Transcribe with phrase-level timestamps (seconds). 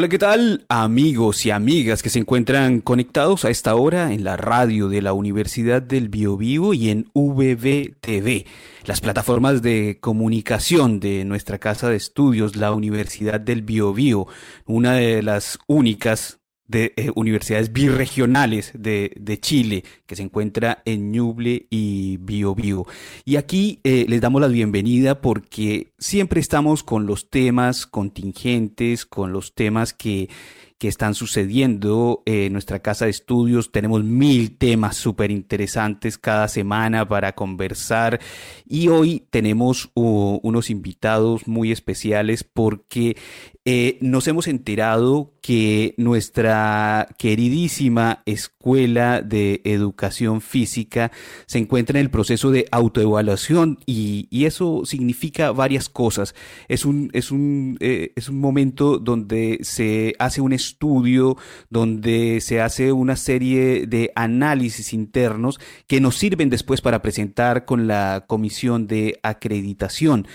[0.00, 4.38] Hola, ¿qué tal amigos y amigas que se encuentran conectados a esta hora en la
[4.38, 8.46] radio de la Universidad del Biobío y en VBTV,
[8.86, 14.26] las plataformas de comunicación de nuestra casa de estudios, la Universidad del Biobío,
[14.64, 21.12] una de las únicas de eh, universidades birregionales de, de, Chile, que se encuentra en
[21.12, 22.86] Ñuble y Biobío.
[23.26, 29.32] Y aquí eh, les damos la bienvenida porque siempre estamos con los temas contingentes, con
[29.32, 30.28] los temas que
[30.80, 33.70] que están sucediendo en nuestra casa de estudios.
[33.70, 38.18] Tenemos mil temas súper interesantes cada semana para conversar
[38.66, 43.18] y hoy tenemos unos invitados muy especiales porque
[43.66, 51.12] eh, nos hemos enterado que nuestra queridísima Escuela de Educación Física
[51.44, 56.34] se encuentra en el proceso de autoevaluación y, y eso significa varias cosas.
[56.68, 61.36] Es un, es, un, eh, es un momento donde se hace un estudio,
[61.68, 67.86] donde se hace una serie de análisis internos que nos sirven después para presentar con
[67.86, 70.26] la comisión de acreditación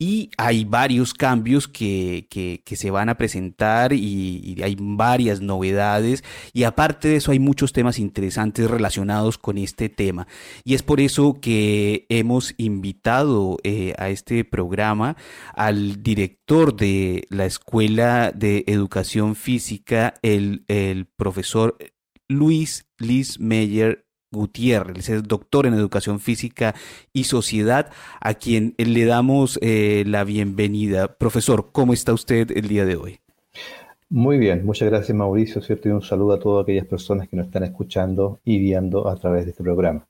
[0.00, 6.22] y hay varios cambios que, que, se van a presentar y, hay varias novedades.
[6.52, 10.28] Y aparte de eso hay muchos temas interesantes relacionados con este tema.
[10.62, 15.16] Y es por eso que hemos invitado eh, a este programa
[15.54, 21.76] al director de la Escuela de Educación Física, el, el profesor
[22.28, 26.74] Luis Liz Meyer Gutiérrez, es doctor en Educación Física
[27.12, 27.90] y Sociedad,
[28.20, 31.16] a quien le damos eh, la bienvenida.
[31.16, 33.20] Profesor, ¿cómo está usted el día de hoy?
[34.10, 35.88] Muy bien, muchas gracias Mauricio, ¿cierto?
[35.88, 39.44] Y un saludo a todas aquellas personas que nos están escuchando y viendo a través
[39.44, 40.06] de este programa.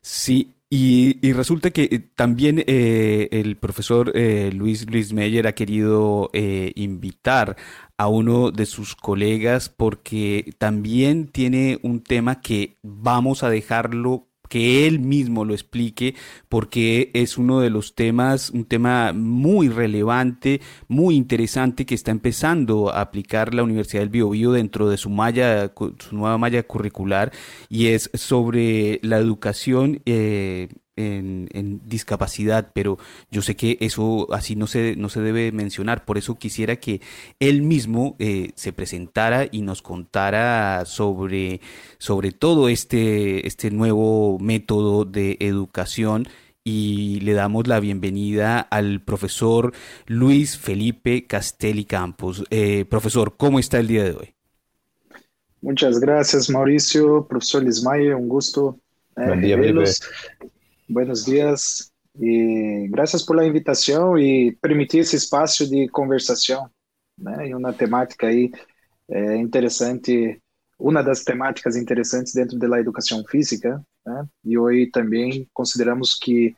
[0.00, 4.12] Sí, y, resulta que eh, también eh, el profesor
[4.54, 6.30] Luis Luis Meyer ha querido
[6.74, 7.56] invitar
[8.02, 14.88] a uno de sus colegas porque también tiene un tema que vamos a dejarlo que
[14.88, 16.16] él mismo lo explique
[16.48, 22.92] porque es uno de los temas, un tema muy relevante, muy interesante que está empezando
[22.92, 27.30] a aplicar la Universidad del Biobío dentro de su malla, su nueva malla curricular
[27.68, 32.98] y es sobre la educación eh, en, discapacidad, pero
[33.30, 37.00] yo sé que eso así no se, no se debe mencionar, por eso quisiera que
[37.40, 41.60] él mismo eh, se presentara y nos contara sobre,
[41.98, 46.28] sobre todo este, este nuevo método de educación
[46.64, 49.72] y le damos la bienvenida al profesor
[50.06, 52.44] Luis Felipe Castelli Campos.
[52.50, 54.34] Eh, profesor, ¿cómo está el día de hoy?
[55.60, 57.26] Muchas gracias, Mauricio.
[57.26, 58.78] Profesor Lismayer, un gusto.
[59.16, 59.90] Eh, Buen día, Felipe.
[60.92, 66.68] Buenos dias e graças por la invitação e permitir esse espaço de conversação,
[67.16, 67.48] né?
[67.48, 68.52] E uma temática aí
[69.08, 70.38] é, interessante,
[70.78, 74.26] uma das temáticas interessantes dentro da educação física, né?
[74.44, 76.54] E hoje também consideramos que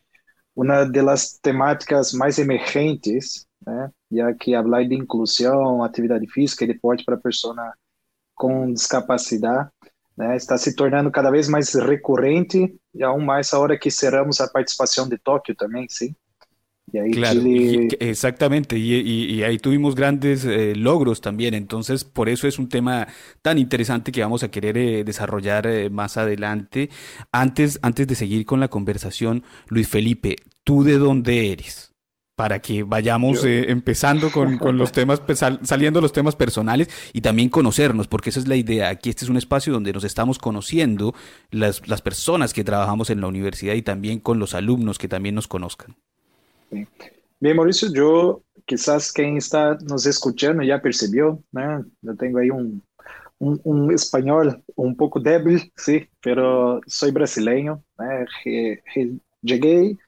[0.56, 3.88] uma das temáticas mais emergentes, né?
[4.10, 7.72] Já que falar de inclusão, atividade física e deporte para pessoa
[8.34, 9.70] com discapacidade
[10.16, 14.40] né, está se tornando cada vez mais recorrente e aún mais a hora que cerramos
[14.40, 16.14] a participação de Tóquio também, sim.
[16.92, 17.88] Y ahí claro, Chile...
[17.98, 22.68] y, exactamente, y, y, ahí tuvimos grandes eh, logros también, entonces por eso es un
[22.68, 23.08] tema
[23.42, 26.90] tan interesante que vamos a querer eh, desarrollar eh, más adelante.
[27.32, 31.93] Antes, antes de seguir con la conversación, Luis Felipe, ¿tú de dónde eres?
[32.36, 37.20] Para que vayamos eh, empezando con, con, los temas, pues, saliendo los temas personales y
[37.20, 38.88] también conocernos, porque esa es la idea.
[38.88, 41.14] Aquí este es un espacio donde nos estamos conociendo
[41.50, 45.34] las, las personas que trabajamos en la universidad y también con los alumnos que también
[45.34, 45.96] nos conozcan.
[46.70, 51.84] Bien, Mauricio, yo quizás quien está nos escuchando ya percibió, ¿no?
[52.02, 52.82] yo tengo ahí un,
[53.38, 57.84] un, un, español un poco débil, sí, pero soy brasileño.
[57.98, 58.06] ¿no?
[59.42, 59.98] Llegué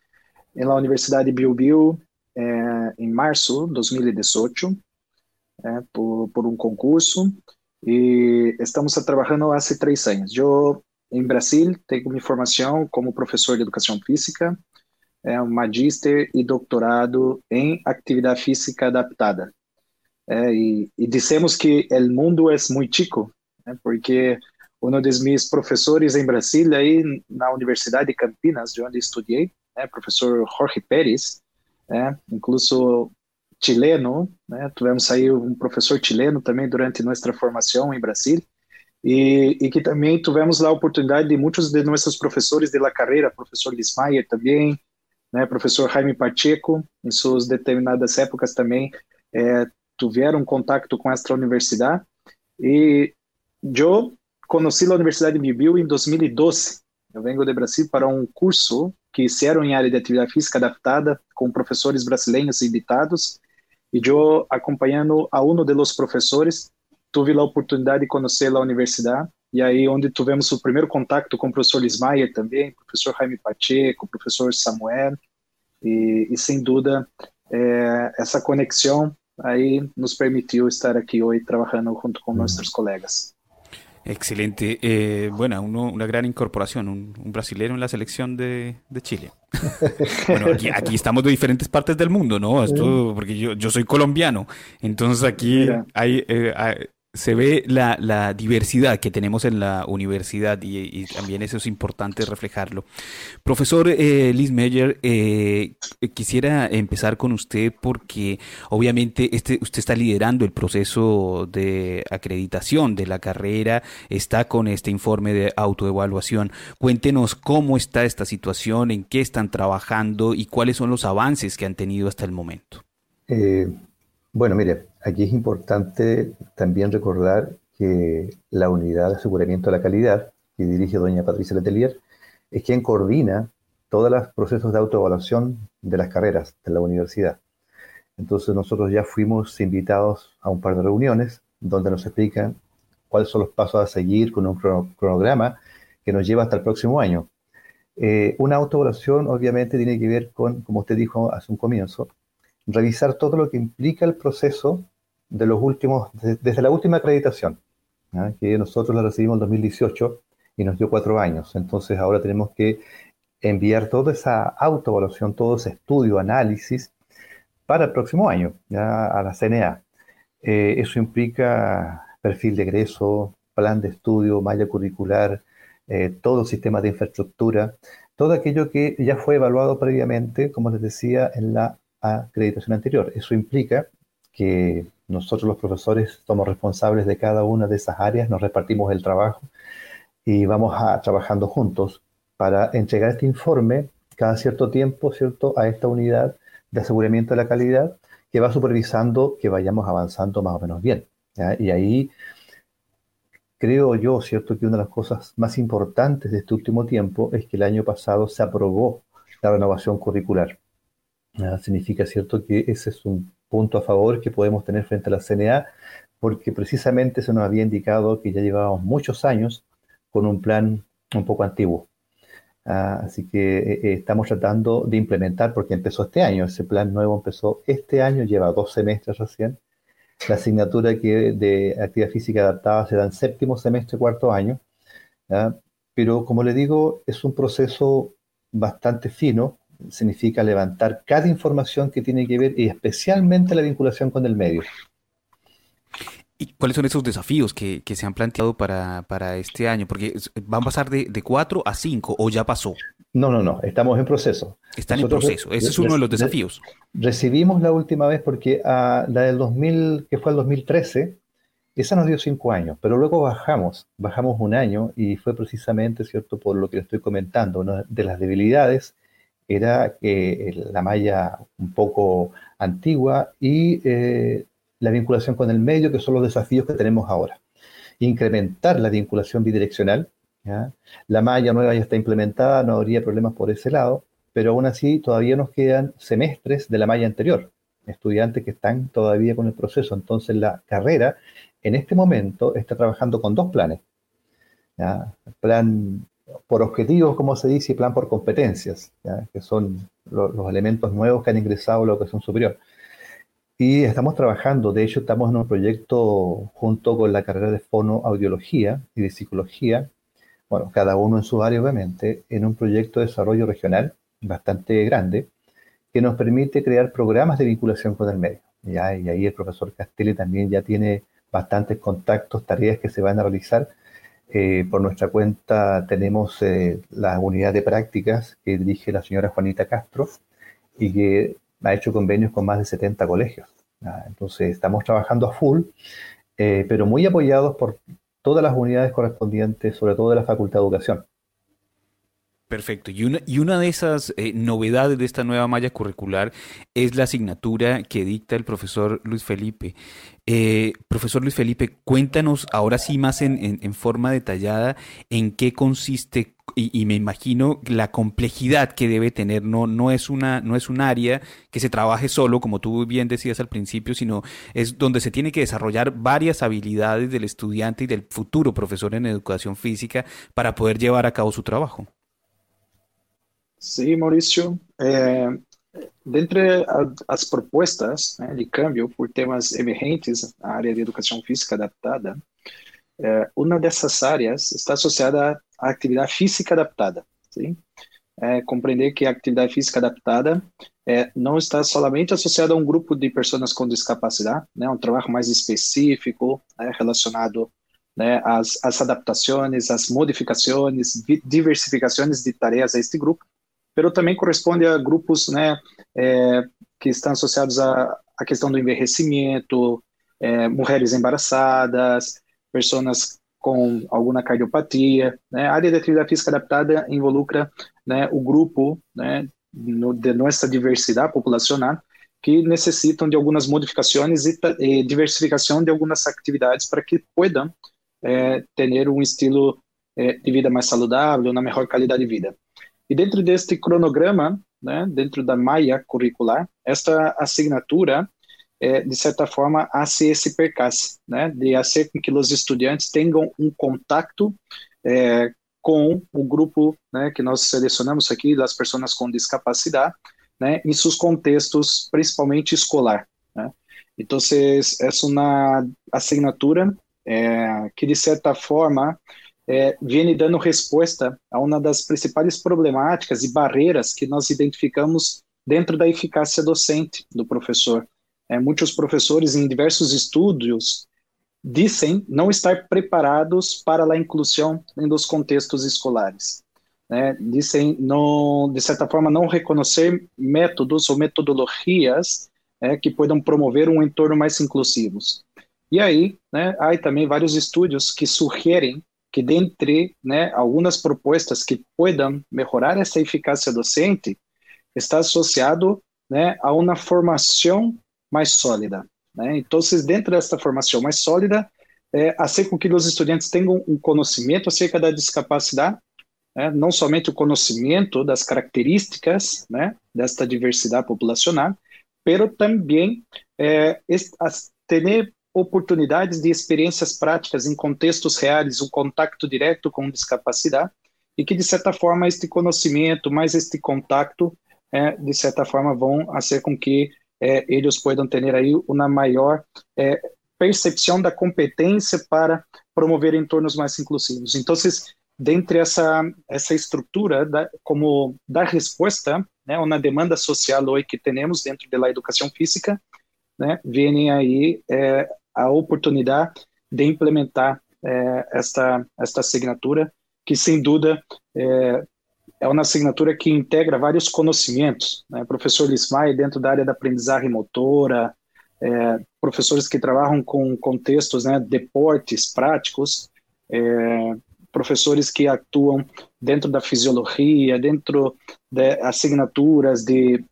[0.54, 2.00] en la Universidad de Biu Biu
[2.37, 4.79] é, em março de 2018
[5.65, 7.33] é, por, por um concurso
[7.85, 10.35] e estamos trabalhando há três anos.
[10.37, 14.59] Eu, em Brasil, tenho minha formação como professor de educação física,
[15.25, 19.53] é, um magíster e doutorado em atividade física adaptada.
[20.29, 23.33] É, e, e dissemos que o mundo é muito chico,
[23.65, 24.38] né, porque
[24.83, 29.87] um dos meus professores em Brasília, aí na Universidade de Campinas, de onde estudei, é,
[29.87, 31.41] professor Jorge Pérez,
[31.88, 32.19] né?
[32.31, 33.11] incluso
[33.62, 34.71] chileno, né?
[34.77, 38.41] tivemos aí um professor chileno também durante nossa formação em Brasil,
[39.05, 42.91] e, e, que também tivemos lá a oportunidade de muitos de nossos professores de la
[42.91, 44.77] carreira, professor Lismayer também,
[45.33, 48.91] né, professor Jaime Pacheco, em suas determinadas épocas também,
[49.33, 49.67] é,
[49.97, 52.03] tuvieron contacto con nuestra universidad.
[52.59, 53.15] Y
[53.62, 54.12] yo
[54.47, 56.81] conocí la Universidad de Bibiu en 2012.
[57.15, 61.18] Eu vengo de Brasil para um curso que hicieron em área de atividade física adaptada
[61.34, 63.40] com professores brasileiros invitados.
[63.90, 66.70] E eu, acompanhando a um dos professores,
[67.10, 69.26] tive a oportunidade de conhecer a universidade.
[69.54, 74.06] E aí, onde tivemos o primeiro contato com o professor Lismayer também, professor Jaime Pacheco,
[74.06, 75.16] professor Samuel.
[75.82, 77.08] E, e sem dúvida,
[77.50, 83.34] é, essa conexão aí nos permitiu estar aqui hoje trabalhando junto com nossos colegas.
[84.06, 84.79] Excelente.
[84.81, 89.32] Eh, bueno, una gran incorporación, un, brasileño en la selección de, Chile.
[90.29, 92.62] bueno, aquí, estamos de diferentes partes del mundo, ¿no?
[92.62, 94.47] Esto, porque yo, yo soy colombiano.
[94.81, 96.76] Entonces aquí hay, eh, hay,
[97.16, 102.84] se ve la, diversidad que tenemos en la universidad y, también eso es importante reflejarlo.
[103.42, 105.74] Profesor eh, Liz Meyer, eh,
[106.14, 108.38] quisiera empezar con usted porque
[108.70, 114.90] obviamente este, usted está liderando el proceso de acreditación de la carrera, está con este
[114.90, 116.52] informe de autoevaluación.
[116.78, 121.66] Cuéntenos cómo está esta situación, en qué están trabajando y cuáles son los avances que
[121.66, 122.84] han tenido hasta el momento.
[123.28, 123.68] Eh,
[124.37, 130.31] bueno, mire, aquí es importante también recordar que la unidad de aseguramiento de la calidad
[130.59, 131.99] que dirige doña Patricia Letelier
[132.50, 133.49] es quien coordina
[133.88, 137.38] todos los procesos de autoevaluación de las carreras de la universidad.
[138.19, 142.56] Entonces nosotros ya fuimos invitados a un par de reuniones donde nos explican
[143.09, 144.56] cuáles son los pasos a seguir con un
[144.99, 145.59] cronograma
[146.05, 147.31] que nos lleva hasta el próximo año.
[147.97, 152.09] Eh, una autoevaluación obviamente tiene que ver con, como usted dijo hace un comienzo,
[152.66, 154.84] revisar todo lo que implica el proceso
[155.28, 157.60] de los últimos, desde la última acreditación,
[158.40, 160.22] que nosotros la recibimos en 2018
[160.56, 161.54] y nos dio cuatro años.
[161.54, 162.80] Entonces ahora tenemos que
[163.40, 166.92] enviar toda esa autoevaluación, todo ese estudio, análisis
[167.66, 169.82] para el próximo año, ya a la CNA.
[170.42, 175.42] Eh, eso implica perfil de egreso, plan de estudio, malla curricular,
[175.88, 177.76] eh, todo el sistema de infraestructura,
[178.16, 183.12] todo aquello que ya fue evaluado previamente, como les decía, en la acreditación anterior.
[183.14, 183.88] Eso implica
[184.32, 189.02] que nosotros los profesores somos responsables de cada una de esas áreas, nos repartimos el
[189.02, 189.40] trabajo
[190.25, 192.02] y vamos a, trabajando juntos
[192.37, 196.37] para entregar este informe cada cierto tiempo, ¿cierto?, a esta unidad
[196.70, 197.96] de aseguramiento de la calidad
[198.32, 201.06] que va supervisando que vayamos avanzando más o menos bien.
[201.58, 202.10] Y ahí
[203.58, 207.46] creo yo, ¿cierto?, que una de las cosas más importantes de este último tiempo es
[207.46, 209.02] que el año pasado se aprobó
[209.42, 210.58] la renovación curricular.
[211.62, 215.21] Significa, ¿cierto?, que ese es un punto a favor que podemos tener frente a la
[215.21, 215.67] CNA,
[216.19, 219.65] porque precisamente se nos había indicado que ya llevábamos muchos años
[220.11, 220.85] con un plan
[221.15, 221.88] un poco antiguo.
[222.65, 226.93] Ah, así que eh, eh, estamos tratando de implementar, porque empezó este año, ese plan
[226.93, 229.59] nuevo empezó este año, lleva dos semestres recién.
[230.29, 234.61] La asignatura que de actividad física adaptada se da en séptimo semestre, cuarto año.
[235.94, 238.15] Pero como le digo, es un proceso
[238.53, 239.59] bastante fino,
[239.90, 244.62] significa levantar cada información que tiene que ver y especialmente la vinculación con el medio.
[246.38, 249.87] ¿Y cuáles son esos desafíos que, se han planteado para, este año?
[249.87, 252.75] Porque van a pasar de, de 4 a 5 o ya pasó.
[253.14, 254.58] No, no, no, estamos en proceso.
[254.76, 256.61] Están en proceso, ese es uno de los desafíos.
[256.92, 261.18] Recibimos la última vez porque a la del 2000, que fue el 2013,
[261.76, 266.38] esa nos dio cinco años, pero luego bajamos, bajamos un año y fue precisamente, ¿cierto?,
[266.38, 268.95] por lo que le estoy comentando, una de las debilidades
[269.49, 274.47] era que la malla un poco antigua y eh,
[274.81, 277.41] la vinculación con el medio, que son los desafíos que tenemos ahora.
[277.99, 280.09] Incrementar la vinculación bidireccional.
[281.09, 285.00] La malla nueva ya está implementada, no habría problemas por ese lado, pero aún así
[285.00, 287.50] todavía nos quedan semestres de la malla anterior,
[287.87, 289.95] estudiantes que están todavía con el proceso.
[289.95, 291.17] Entonces la carrera
[291.62, 293.81] en este momento está trabajando con dos planes.
[295.41, 296.07] Plan
[296.47, 298.92] por objetivos, como se dice, y plan por competencias,
[299.33, 302.59] que son los elementos nuevos que han ingresado a la educación superior.
[303.59, 308.83] Y estamos trabajando, de hecho estamos en un proyecto junto con la carrera de fonoaudiología
[308.95, 309.88] y de psicología,
[310.50, 315.28] bueno, cada uno en su área obviamente, en un proyecto de desarrollo regional bastante grande,
[315.92, 318.40] que nos permite crear programas de vinculación con el medio.
[318.62, 318.95] ¿ya?
[318.95, 323.23] Y ahí el profesor Castelli también ya tiene bastantes contactos, tareas que se van a
[323.23, 323.68] realizar
[324.28, 329.66] eh, por nuestra cuenta tenemos eh, la unidad de prácticas que dirige la señora Juanita
[329.66, 330.09] Castro
[330.78, 333.49] y que ha hecho convenios con más de 70 colegios.
[334.06, 335.62] Entonces estamos trabajando a full,
[336.38, 337.78] eh, pero muy apoyados por
[338.23, 341.06] todas las unidades correspondientes, sobre todo de la Facultad de Educación.
[342.49, 342.93] Perfecto.
[342.93, 346.33] Y una, y una de esas eh, novedades de esta nueva malla curricular
[346.75, 349.75] es la asignatura que dicta el profesor Luis Felipe.
[350.26, 354.76] Eh, profesor Luis Felipe, cuéntanos ahora sí más en, en, forma detallada
[355.11, 359.43] en qué consiste y, me imagino la complejidad que debe tener.
[359.43, 363.09] No, no, es una, no es un área que se trabaje solo, como tú bien
[363.09, 364.23] decías al principio, sino
[364.55, 369.07] es donde se tiene que desarrollar varias habilidades del estudiante y del futuro profesor en
[369.07, 371.88] educación física para poder llevar a cabo su trabajo.
[373.58, 374.58] Sim, Maurício.
[374.80, 375.28] É,
[376.04, 381.54] dentre a, as propostas né, de câmbio por temas emergentes na área de educação física
[381.54, 382.16] adaptada,
[383.00, 387.04] é, uma dessas áreas está associada à atividade física adaptada.
[387.30, 387.56] Sim?
[388.18, 390.42] É, compreender que a atividade física adaptada
[390.88, 395.10] é, não está somente associada a um grupo de pessoas com discapacidade, né, um trabalho
[395.10, 397.50] mais específico né, relacionado
[397.94, 403.26] né, às, às adaptações, às modificações, diversificações de tarefas a este grupo,
[403.76, 405.59] pero também corresponde a grupos né,
[405.95, 406.42] é,
[406.80, 409.85] que estão associados à, à questão do envelhecimento,
[410.18, 412.14] é, mulheres embaraçadas,
[412.50, 415.18] pessoas com alguma cardiopatia.
[415.30, 415.47] Né?
[415.47, 417.52] A área de atividade física adaptada involucra
[417.87, 421.78] né, o grupo né, no, de nossa diversidade populacional
[422.23, 427.52] que necessitam de algumas modificações e, e diversificação de algumas atividades para que possam
[428.02, 429.62] é, ter um estilo
[429.97, 432.35] é, de vida mais saudável, uma melhor qualidade de vida.
[432.88, 438.09] E dentro deste cronograma, né, dentro da malha curricular, esta assinatura,
[438.61, 443.31] é, de certa forma, hace esse percance, né, de fazer com que os estudantes tenham
[443.38, 444.35] um contato
[444.85, 449.95] é, com o grupo né, que nós selecionamos aqui, das pessoas com discapacidade,
[450.38, 453.07] né, em seus contextos, principalmente escolar.
[453.35, 453.50] Né.
[453.99, 456.73] Então, essa é uma assinatura
[457.07, 458.99] é, que, de certa forma,
[459.49, 465.79] é, vem dando resposta a uma das principais problemáticas e barreiras que nós identificamos dentro
[465.79, 467.87] da eficácia docente do professor.
[468.29, 470.87] É, muitos professores, em diversos estudos,
[471.45, 476.43] dizem não estar preparados para a inclusão nos contextos escolares.
[476.91, 482.29] É, dizem, não, de certa forma, não reconhecer métodos ou metodologias
[482.61, 484.99] é, que possam promover um entorno mais inclusivo.
[485.71, 488.83] E aí, né, há também vários estudos que sugerem
[489.16, 494.18] que dentre né, algumas propostas que possam melhorar essa eficácia docente
[494.76, 497.75] está associado né, a uma formação
[498.12, 498.85] mais sólida.
[499.14, 499.38] Né?
[499.38, 501.50] Então, dentro dessa formação mais sólida,
[501.94, 505.78] é, fazer com que os estudantes tenham um conhecimento acerca da discapacidade,
[506.37, 506.50] né?
[506.50, 511.56] não somente o conhecimento das características né, desta diversidade populacional,
[512.04, 513.02] pero também
[513.40, 513.80] é,
[514.66, 520.71] ter oportunidades de experiências práticas em contextos reais, o contato direto com discapacidade,
[521.19, 524.37] e que, de certa forma, este conhecimento, mais este contato,
[524.73, 526.90] é, de certa forma, vão fazer com que
[527.21, 529.45] é, eles possam ter aí uma maior
[529.78, 530.00] é,
[530.38, 532.43] percepção da competência para
[532.75, 534.35] promover entornos mais inclusivos.
[534.35, 534.55] Então,
[535.19, 541.43] dentre essa essa estrutura da, como dar resposta né uma demanda social hoje que temos
[541.43, 542.78] dentro da educação física
[543.38, 546.33] né vem aí é, a oportunidade
[546.73, 549.93] de implementar é, esta, esta assinatura,
[550.25, 551.00] que sem dúvida
[551.37, 551.85] é,
[552.40, 555.05] é uma assinatura que integra vários conhecimentos.
[555.09, 555.25] Né?
[555.25, 558.14] Professor Lismay, dentro da área da aprendizagem motora,
[558.61, 563.09] é, professores que trabalham com contextos, né, deportes práticos,
[563.50, 564.16] é,
[564.50, 565.85] professores que atuam
[566.21, 568.16] dentro da fisiologia, dentro
[568.50, 570.25] de assinaturas de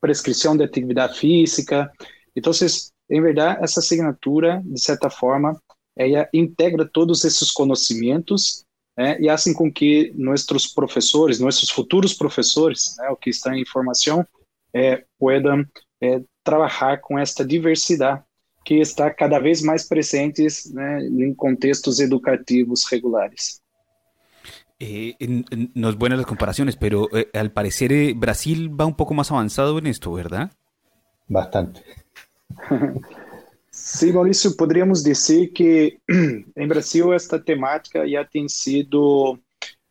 [0.00, 1.90] prescrição de atividade física.
[2.34, 5.60] Então, vocês em verdade, essa assinatura, de certa forma,
[5.96, 8.64] ela integra todos esses conhecimentos
[8.96, 13.64] né, e assim com que nossos professores, nossos futuros professores, né, o que estão em
[13.64, 14.24] formação,
[14.74, 15.64] é, possam
[16.00, 18.22] é, trabalhar com esta diversidade
[18.64, 23.60] que está cada vez mais presente né, em contextos educativos regulares.
[24.82, 25.14] Eh,
[25.74, 29.30] no es buenas las comparaciones, pero eh, al parecer eh, Brasil va un poco más
[29.30, 30.52] avanzado en esto, ¿verdad?
[31.28, 31.82] Bastante.
[33.70, 35.98] Sim, Maurício, poderíamos dizer que
[36.56, 39.38] em Brasil esta temática já tem sido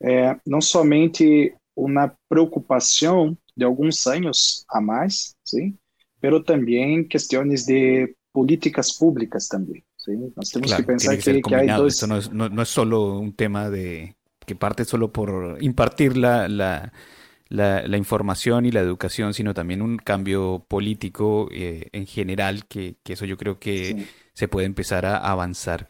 [0.02, 5.76] é, não somente uma preocupação de alguns anos a mais, sim,
[6.22, 9.84] mas também questões de políticas públicas também.
[9.98, 10.32] Sim?
[10.36, 11.94] Nós temos claro, que pensar que, que, que há dois...
[11.96, 16.48] Esto no no, no es solo un tema de que parte solo por impartir la,
[16.48, 16.92] la
[17.50, 22.96] la, la, información y la educación, sino también un cambio político eh, en general, que,
[23.04, 24.08] que, eso yo creo que
[24.40, 25.90] se puede empezar a avanzar.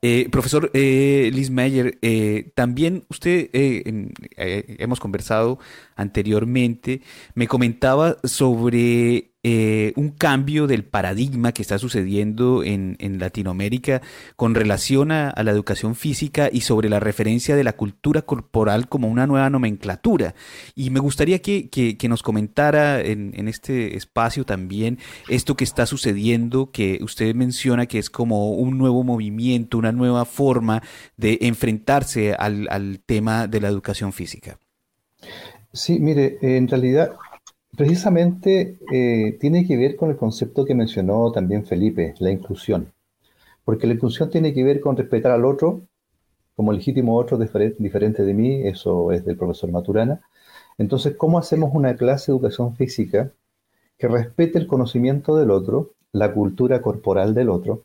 [0.00, 5.58] Eh, profesor eh, Liz Meyer, eh, también usted, hemos conversado
[6.00, 7.02] anteriormente,
[7.34, 14.02] me comentaba sobre eh, un cambio del paradigma que está sucediendo en, Latinoamérica
[14.36, 19.08] con relación a, la educación física y sobre la referencia de la cultura corporal como
[19.08, 20.34] una nueva nomenclatura.
[20.74, 26.98] Y me gustaría que, nos comentara en, este espacio también esto que está sucediendo, que
[27.00, 30.82] usted menciona que es como un nuevo movimiento, una nueva forma
[31.16, 34.58] de enfrentarse al, al tema de la educación física.
[35.72, 37.16] Sí, mire, en realidad
[37.76, 42.92] Precisamente eh, tiene que ver con el concepto que mencionó también Felipe, la inclusión.
[43.64, 45.82] Porque la inclusión tiene que ver con respetar al otro
[46.56, 50.20] como legítimo otro diferente de mí, eso es del profesor Maturana.
[50.76, 53.32] Entonces, ¿cómo hacemos una clase de educación física
[53.96, 57.84] que respete el conocimiento del otro, la cultura corporal del otro,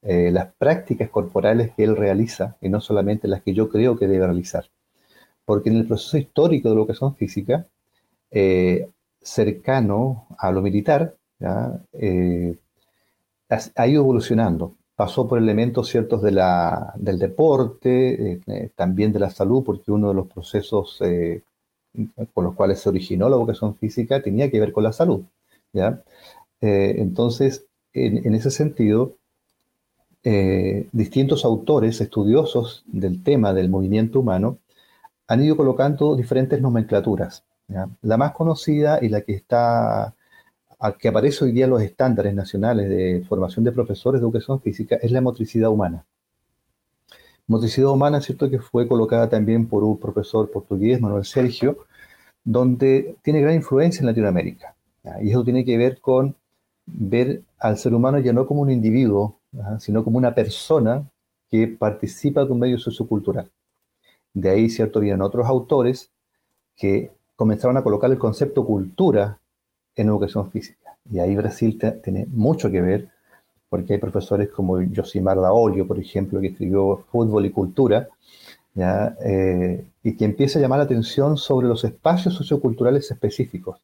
[0.00, 4.08] eh, las prácticas corporales que él realiza y no solamente las que yo creo que
[4.08, 4.64] debe realizar?
[5.50, 7.66] Porque en el proceso histórico de la educación física,
[8.30, 8.88] eh,
[9.20, 11.16] cercano a lo militar,
[11.94, 12.56] eh,
[13.74, 14.76] ha ido evolucionando.
[14.94, 16.30] Pasó por elementos ciertos de
[16.98, 21.00] del deporte, eh, también de la salud, porque uno de los procesos
[22.32, 25.22] con los cuales se originó la vocación física tenía que ver con la salud.
[25.72, 26.00] ¿ya?
[26.60, 29.16] entonces, en, ese sentido,
[30.92, 34.58] distintos autores estudiosos del tema del movimiento humano
[35.30, 37.44] han ido colocando diferentes nomenclaturas.
[38.02, 40.12] La más conocida y la que está
[40.98, 44.96] que aparece hoy día en los estándares nacionales de formación de profesores de educación física
[44.96, 46.04] es la motricidad humana.
[47.46, 51.78] Motricidad humana, cierto que fue colocada también por un profesor portugués, Manuel Sergio,
[52.42, 54.74] donde tiene gran influencia en Latinoamérica.
[55.22, 56.34] Y eso tiene que ver con
[56.86, 59.38] ver al ser humano ya no como un individuo,
[59.78, 61.08] sino como una persona
[61.48, 63.48] que participa de un medio sociocultural.
[64.34, 66.10] De ahí, cierto, vienen otros autores
[66.76, 69.38] que comenzaron a colocar el concepto cultura
[69.96, 70.96] en educación física.
[71.10, 73.08] Y ahí Brasil tiene mucho que ver,
[73.68, 78.08] porque hay profesores como Josimar Daolio, por ejemplo, que escribió Fútbol y Cultura,
[78.76, 83.80] eh, y que empieza a llamar la atención sobre los espacios socioculturales específicos.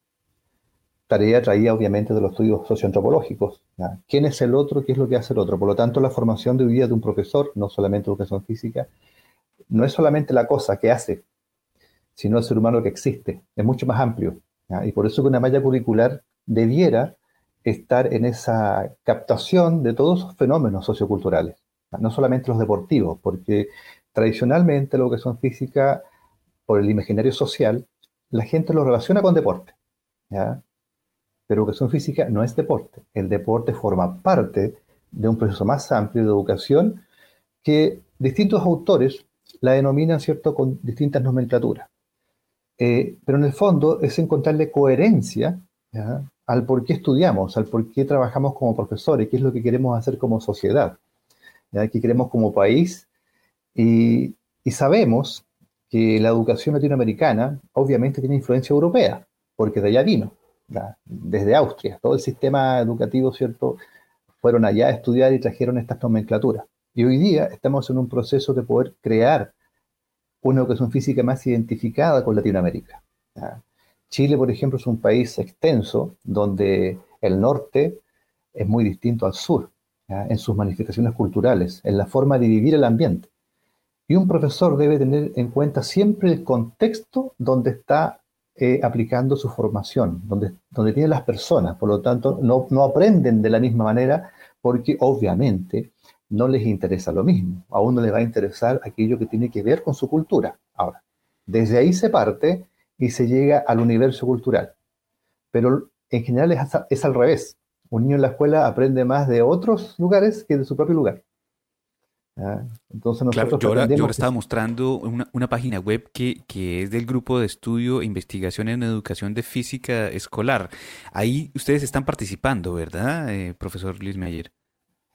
[1.09, 3.61] Tarea traída obviamente de los estudios socioantropológicos.
[4.09, 4.85] ¿Quién es el otro?
[4.85, 5.59] ¿Qué es lo que hace el otro?
[5.59, 8.89] Por lo tanto, la formación de hoy día de un profesor, no solamente educación física,
[9.69, 11.25] no es solamente la cosa que hace,
[12.15, 13.43] sino el ser humano que existe.
[13.55, 14.41] Es mucho más amplio.
[14.85, 17.15] Y por eso que una malla curricular debiera
[17.63, 21.57] estar en esa captación de todos esos fenómenos socioculturales,
[21.99, 23.69] no solamente los deportivos, porque
[24.13, 26.03] tradicionalmente lo que son física,
[26.65, 27.87] por el imaginario social,
[28.31, 29.75] la gente lo relaciona con deporte.
[30.31, 30.63] ¿ya?
[31.47, 33.03] Pero educación física no es deporte.
[33.15, 34.77] El deporte forma parte
[35.13, 37.05] de un proceso más amplio de educación
[37.63, 39.26] que distintos autores
[39.61, 41.89] la denominan, ¿cierto?, con distintas nomenclaturas.
[42.79, 45.59] Eh, pero en el fondo es encontrarle coherencia
[46.47, 49.99] al por qué estudiamos, al por qué trabajamos como profesores, qué es lo que queremos
[49.99, 50.99] hacer como sociedad,
[51.73, 53.09] qué queremos como país.
[53.75, 54.35] Y,
[54.71, 55.45] sabemos
[55.89, 60.33] que la educación latinoamericana obviamente tiene influencia europea, porque de allá vino,
[61.05, 61.99] desde Austria.
[62.03, 63.77] Todo el sistema educativo, ¿cierto?
[64.41, 66.65] Fueron allá a estudiar y trajeron estas nomenclaturas.
[66.97, 69.53] Y hoy día estamos en un proceso de poder crear
[70.41, 73.03] una educación física más identificada con Latinoamérica.
[74.09, 78.01] Chile, por ejemplo, es un país extenso donde el norte
[78.55, 79.71] es muy distinto al sur,
[80.09, 83.29] en sus manifestaciones culturales, en la forma de vivir el ambiente.
[84.09, 88.23] Y un profesor debe tener en cuenta siempre el contexto donde está
[88.55, 91.77] eh, aplicando su formación, donde, donde tiene las personas.
[91.77, 94.31] Por lo tanto, no, no aprenden de la misma manera
[94.63, 95.93] porque obviamente
[96.29, 97.65] no les interesa lo mismo.
[97.71, 100.59] A uno le va a interesar aquello que tiene que ver con su cultura.
[100.75, 101.03] Ahora,
[101.47, 102.67] desde ahí se parte
[102.99, 104.75] y se llega al universo cultural.
[105.51, 106.53] Pero en general
[106.91, 107.57] es, al revés.
[107.89, 111.23] Un niño en la escuela aprende más de otros lugares que de su propio lugar.
[112.91, 118.03] Entonces nosotros yo, ahora, estaba mostrando una, página web que, es del grupo de estudio
[118.03, 120.69] e investigación en educación de física escolar.
[121.13, 124.53] Ahí ustedes están participando, ¿verdad, eh, profesor Luis Meyer?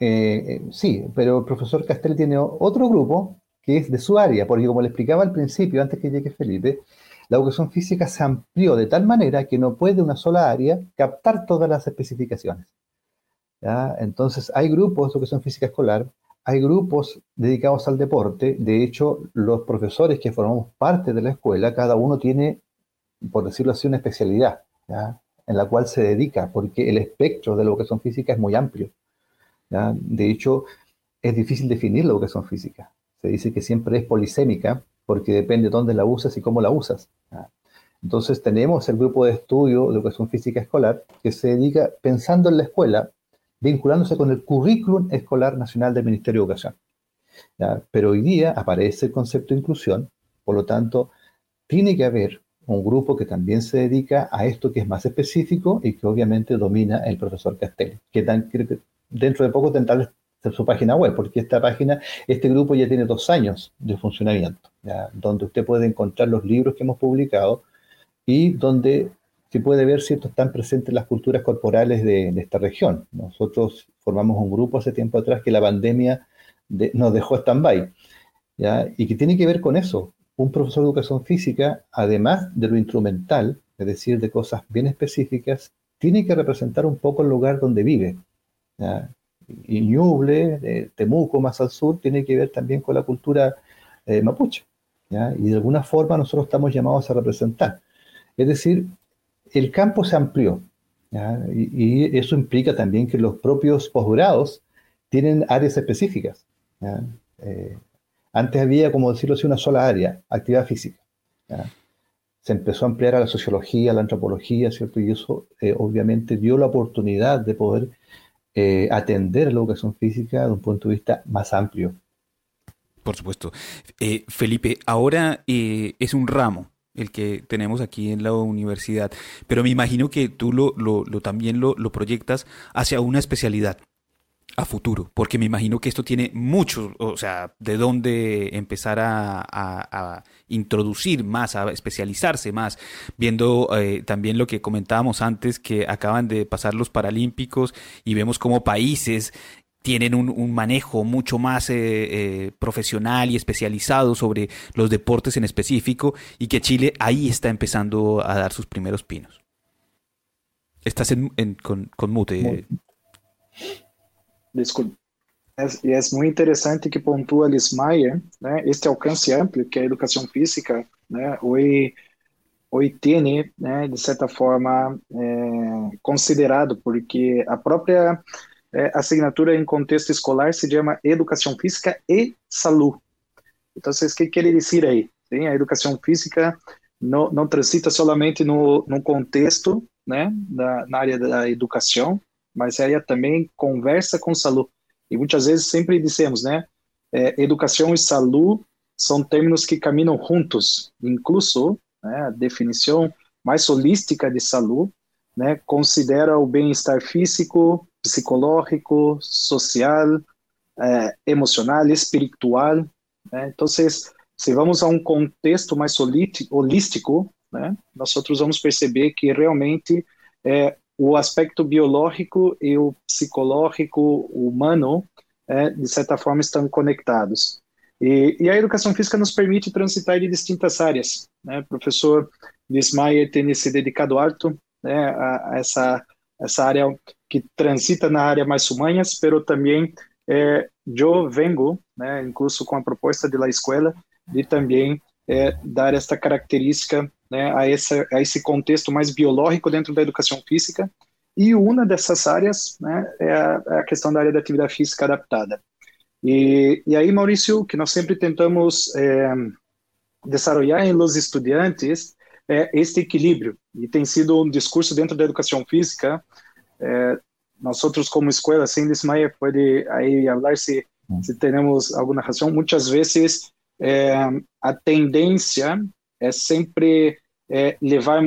[0.04, 4.48] Eh, eh, sí, pero el profesor Castel tiene otro grupo que es de su área,
[4.48, 6.80] porque como le explicaba al principio, antes que llegue Felipe,
[7.30, 11.46] la educación física se amplió de tal manera que no puede una sola área captar
[11.46, 12.66] todas las especificaciones.
[14.00, 16.08] Entonces, hay grupos de educación física escolar,
[16.44, 21.76] hay grupos dedicados al deporte, de hecho, los profesores que formamos parte de la escuela,
[21.76, 22.60] cada uno tiene,
[23.32, 24.62] por decirlo así, una especialidad
[25.46, 28.90] en la cual se dedica, porque el espectro de la educación física es muy amplio.
[29.72, 30.66] De hecho,
[31.22, 32.92] es difícil definir la educación física.
[33.22, 36.70] Se dice que siempre es polisémica porque depende de dónde la usas y cómo la
[36.70, 37.10] usas.
[38.04, 42.58] Entonces tenemos el grupo de estudio de educación física escolar que se dedica pensando en
[42.58, 43.12] la escuela,
[43.60, 46.76] vinculándose con el currículum escolar nacional del Ministerio de Educación.
[47.92, 50.10] Pero hoy día aparece el concepto de inclusión,
[50.44, 51.12] por lo tanto,
[51.68, 55.80] tiene que haber un grupo que también se dedica a esto que es más específico
[55.84, 58.80] y que obviamente domina el profesor Castelli, que, que
[59.12, 60.12] dentro de poco tendrá
[60.52, 64.72] su página web, porque esta página, este grupo ya tiene dos años de funcionamiento,
[65.14, 67.64] donde usted puede encontrar los libros que hemos publicado
[68.26, 69.12] y donde
[69.52, 73.06] se puede ver si están presentes las culturas corporales de, esta región.
[73.12, 76.26] Nosotros formamos un grupo hace tiempo atrás que la pandemia
[76.70, 77.92] nos dejó stand-by,
[78.98, 80.14] y que tiene que ver con eso.
[80.38, 85.74] Un profesor de educación física, además de lo instrumental, es decir, de cosas bien específicas,
[85.98, 88.18] tiene que representar un poco el lugar donde vive.
[89.68, 93.56] Y Ñuble, Temuco, más al sur, tiene que ver también con la cultura
[94.06, 94.66] eh, mapuche.
[95.10, 97.82] Y de alguna forma nosotros estamos llamados a representar.
[98.38, 98.86] Es decir,
[99.52, 100.62] el campo se amplió.
[101.54, 104.62] Y, eso implica también que los propios posgrados
[105.10, 106.46] tienen áreas específicas.
[107.40, 107.78] Eh,
[108.32, 111.00] antes había, como decirlo así, una sola área, actividad física.
[112.42, 115.02] Se empezó a ampliar a la sociología, a la antropología, ¿cierto?
[115.02, 117.90] Y eso eh, obviamente dio la oportunidad de poder
[118.56, 121.96] eh, atender la educación física de un punto de vista más amplio.
[123.04, 123.52] Por supuesto.
[124.28, 129.12] Felipe, ahora es un ramo el que tenemos aquí en la universidad,
[129.48, 130.74] pero me imagino que tú lo,
[131.22, 133.78] también lo, proyectas hacia una especialidad
[134.58, 140.24] a futuro, porque me imagino que esto tiene mucho, o sea, de dónde empezar a,
[140.48, 142.78] introducir más, a especializarse más,
[143.18, 148.38] viendo eh, también lo que comentábamos antes, que acaban de pasar los Paralímpicos y vemos
[148.38, 149.34] como países
[149.82, 156.14] tienen un, manejo mucho más eh, eh, profesional y especializado sobre los deportes en específico
[156.38, 159.42] y que Chile ahí está empezando a dar sus primeros pinos.
[160.84, 161.30] Estás en,
[161.62, 162.66] con, con, mute.
[164.54, 164.96] Disculpe.
[165.58, 170.28] Es, y es muy interesante que puntúa Lismayer, né, este alcance amplio que a educación
[170.28, 171.94] física né, hoy,
[172.70, 178.24] hoy tiene, né, de certa forma, eh, considerado, porque a própria
[178.74, 182.98] é, assinatura em contexto escolar se chama Educação Física e Saúde.
[183.76, 185.10] Então, o que quer dizer aí?
[185.30, 186.58] Sim, a educação física
[187.00, 192.22] não, não transita somente no, no contexto, né, da, na área da educação,
[192.56, 194.70] mas ela também conversa com saúde.
[195.10, 196.66] E muitas vezes sempre dizemos, né,
[197.14, 198.64] é, educação e saúde
[198.98, 200.92] são termos que caminham juntos.
[201.02, 203.12] Incluso, né, a definição
[203.44, 204.92] mais holística de saúde
[205.36, 210.22] né, considera o bem-estar físico, psicológico, social,
[210.80, 212.78] eh, emocional, espiritual.
[213.32, 213.50] Né?
[213.54, 220.06] Então, se vamos a um contexto mais holístico, né, nós vamos perceber que realmente
[220.44, 225.04] é, o aspecto biológico e o psicológico humano,
[225.48, 227.60] é, de certa forma, estão conectados.
[228.00, 231.28] E, e, a educação física nos permite transitar de distintas áreas.
[231.44, 231.58] Né?
[231.62, 232.30] O professor
[232.70, 236.06] Lismayer tem se dedicado alto né, a, a essa,
[236.40, 236.86] essa área
[237.28, 239.92] que transita na área mais humanas, pero também
[240.30, 243.92] eh, eu vengo, né, incluso com a proposta da escola,
[244.28, 249.94] de também eh, dar esta característica né, a, essa, a esse contexto mais biológico dentro
[249.94, 250.90] da educação física.
[251.36, 255.06] E uma dessas áreas né, é, a, é a questão da área da atividade física
[255.06, 255.62] adaptada.
[256.24, 259.34] E, e aí, Maurício, que nós sempre tentamos é,
[260.26, 262.16] desarrollar em los estudantes
[262.48, 263.58] é este equilíbrio.
[263.74, 266.24] E tem sido um discurso dentro da educação física
[266.82, 267.18] eh,
[267.60, 271.24] nosotros como escuela, sin desmayo, puede ahí hablar si, mm.
[271.24, 272.56] si tenemos alguna razón.
[272.56, 272.90] Muchas
[273.82, 274.30] eh,
[274.62, 275.82] a tendência
[276.20, 277.18] é sempre
[277.50, 278.24] é, levar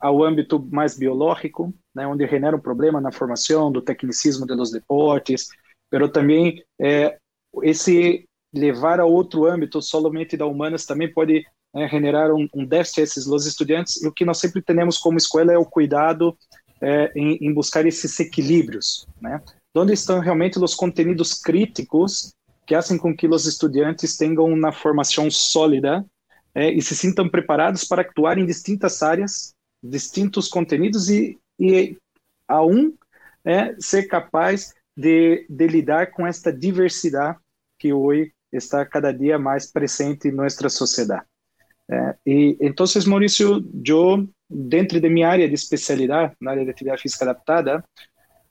[0.00, 5.48] ao âmbito mais biológico, né, onde genera um problema na formação do tecnicismo dos deportes,
[5.92, 7.18] mas também é,
[7.62, 13.00] esse levar a outro âmbito, somente da humanas, também pode é, generar um, um déficit
[13.00, 14.02] a esses estudantes.
[14.02, 16.36] E o que nós sempre temos como escola é o cuidado
[16.80, 19.40] é, em, em, buscar esses equilíbrios, né?
[19.76, 22.34] Onde estão realmente os conteúdos críticos
[22.70, 26.06] que fazem com que os estudantes tenham uma formação sólida
[26.54, 29.52] é, e se sintam preparados para actuar em distintas áreas,
[29.82, 31.98] distintos conteúdos e, e
[32.46, 32.94] a um
[33.44, 37.38] é, ser capaz de, de lidar com esta diversidade
[37.76, 41.24] que hoje está cada dia mais presente em nossa sociedade.
[41.90, 47.02] É, e então, Maurício, eu dentro de minha área de especialidade, na área de atividade
[47.02, 47.82] física adaptada,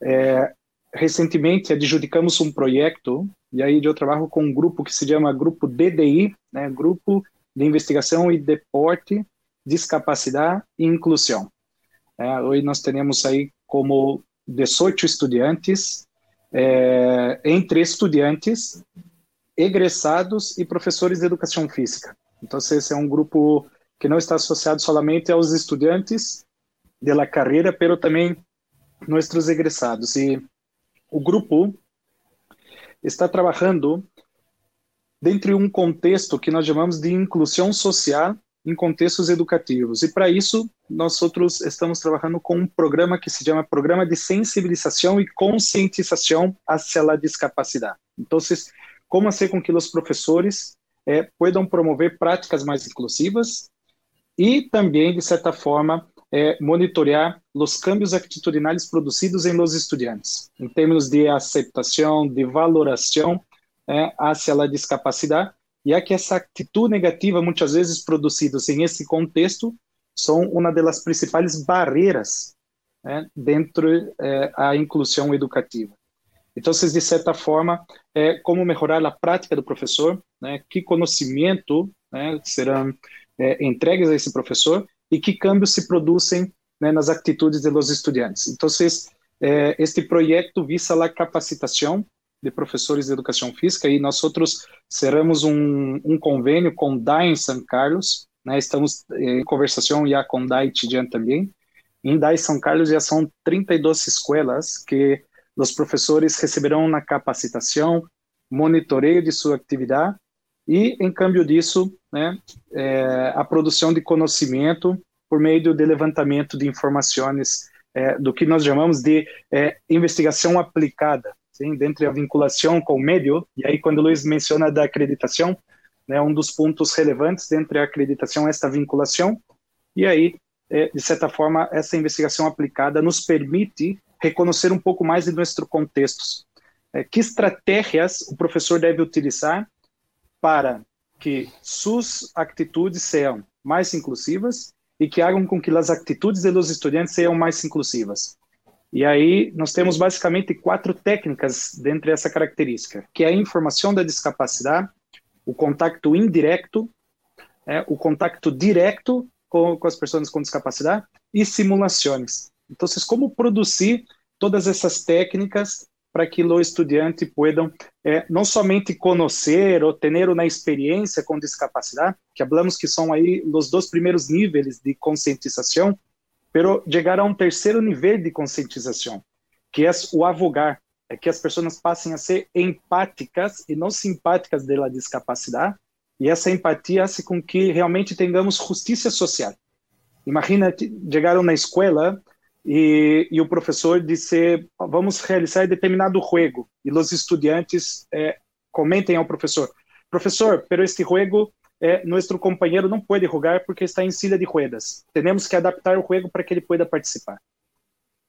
[0.04, 0.54] é,
[0.94, 5.68] recentemente adjudicamos um projeto, e aí eu trabalho com um grupo que se chama Grupo
[5.68, 7.24] DDI, né, Grupo
[7.56, 9.26] de Investigação e Deporte,
[9.66, 11.52] Discapacidade e Inclusão.
[12.18, 16.06] É, hoje nós temos aí como 18 estudantes,
[16.52, 18.84] é, entre estudantes,
[19.56, 22.16] egressados e professores de educação física.
[22.42, 26.46] Então, esse é um grupo que não está associado somente aos estudantes
[27.02, 28.38] da carreira, mas também
[29.08, 30.16] nossos egressados.
[30.16, 30.42] E
[31.10, 31.74] o grupo
[33.04, 34.04] está trabalhando
[35.22, 40.04] dentro de um contexto que nós chamamos de inclusão social em contextos educativos.
[40.04, 44.16] E para isso, nós outros estamos trabalhando com um programa que se chama Programa de
[44.16, 47.98] Sensibilização e Conscientização hacia a Discapacidade.
[48.18, 48.40] Então,
[49.08, 53.70] como fazer com que os professores é, possam promover práticas mais inclusivas
[54.38, 60.70] e também, de certa forma, é, monitorear os cambios atitudinais produzidos em los estudantes, em
[60.70, 63.44] termos de aceitação, de valoração
[63.88, 65.52] é, hacia a discapacidade,
[65.86, 69.74] e que essa atitude negativa, muitas vezes produzidas em esse contexto,
[70.16, 72.54] são uma das principais barreiras
[73.06, 75.94] é, dentro é, a inclusão educativa.
[76.56, 82.40] Então, de certa forma, é, como melhorar a prática do professor, né, que conhecimento né,
[82.44, 82.94] serão
[83.38, 88.48] é, entregues a esse professor e que cambios se produzem né, nas atitudes dos estudantes.
[88.48, 88.70] Então,
[89.42, 92.06] é, este projeto visa a capacitação
[92.42, 97.36] de professores de educação física e nós outros cerramos um, um convênio com DAI em
[97.36, 101.50] São Carlos, né, estamos em conversação já com DAI Tidian também.
[102.04, 105.22] Em DAI São Carlos já são 32 escolas que
[105.56, 108.04] os professores receberão na capacitação,
[108.50, 110.16] monitoreio de sua atividade
[110.70, 112.38] e, em câmbio disso, né,
[112.72, 114.96] é, a produção de conhecimento
[115.28, 121.34] por meio do levantamento de informações é, do que nós chamamos de é, investigação aplicada,
[121.52, 123.48] sim, dentro da vinculação com o meio.
[123.58, 125.58] E aí, quando o Luiz menciona da acreditação,
[126.08, 129.42] né, um dos pontos relevantes dentro da acreditação é esta vinculação.
[129.96, 130.36] E aí,
[130.70, 135.66] é, de certa forma, essa investigação aplicada nos permite reconhecer um pouco mais de nosso
[135.68, 136.46] contexto.
[136.94, 139.68] É, que estratégias o professor deve utilizar
[140.42, 140.82] para
[141.20, 147.14] que suas atitudes sejam mais inclusivas e que hagam com que as atitudes dos estudantes
[147.14, 148.38] sejam mais inclusivas.
[148.92, 154.04] E aí nós temos basicamente quatro técnicas dentro dessa característica, que é a informação da
[154.04, 154.90] discapacidade,
[155.46, 156.90] o contato indireto,
[157.68, 162.50] é, o contato direto com, com as pessoas com discapacidade e simulações.
[162.70, 164.06] Então, como produzir
[164.40, 167.72] todas essas técnicas para que os estudantes possam
[168.04, 173.44] é, não somente conhecer ou ter uma experiência com discapacidade, que falamos que são aí
[173.46, 175.98] os dois primeiros níveis de conscientização,
[176.52, 179.24] pero chegar a um terceiro nível de conscientização,
[179.72, 184.66] que é o avogar, é que as pessoas passem a ser empáticas e não simpáticas
[184.66, 185.76] da discapacidade,
[186.20, 189.54] e essa empatia faz com que realmente tenhamos justiça social.
[190.26, 190.74] Imagina
[191.12, 192.22] chegar na escola
[192.66, 198.38] e, e, o professor disse vamos realizar determinado juego e os estudantes é,
[198.72, 199.70] comentem ao professor
[200.10, 204.46] professor, pero este juego é, nosso companheiro não pode jogar porque está em silla de
[204.46, 205.06] ruedas.
[205.14, 207.38] Temos que adaptar o juego para que ele pueda participar.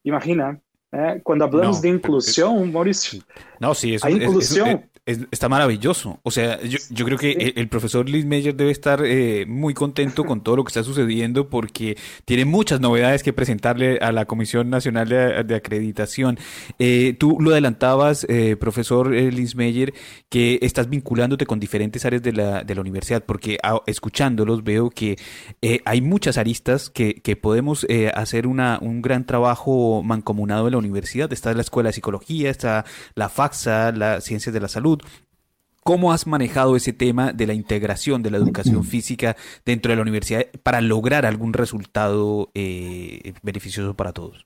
[0.05, 0.61] Imagina,
[0.93, 3.23] é, quando falamos de inclusão, Maurício.
[3.61, 4.83] Não, sim, isso, a inclusão
[5.31, 6.21] está maravilloso.
[6.23, 10.43] O sea, yo, creo que el, profesor Liz Meyer debe estar eh, muy contento con
[10.43, 15.09] todo lo que está sucediendo porque tiene muchas novedades que presentarle a la Comisión Nacional
[15.09, 16.39] de, Acreditación.
[16.79, 19.93] Eh, tú lo adelantabas, eh, profesor Liz Meyer,
[20.29, 25.19] que estás vinculándote con diferentes áreas de la, de la universidad porque escuchándolos veo que
[25.85, 31.33] hay muchas aristas que, que podemos hacer una, un gran trabajo mancomunado en la universidad.
[31.33, 35.00] Está la Escuela de Psicología, está la FAXA, las Ciencias de la Salud,
[35.83, 40.03] ¿Cómo has manejado ese tema de la integración de la educación física dentro de la
[40.03, 44.45] universidad para lograr algún resultado eh, beneficioso para todos?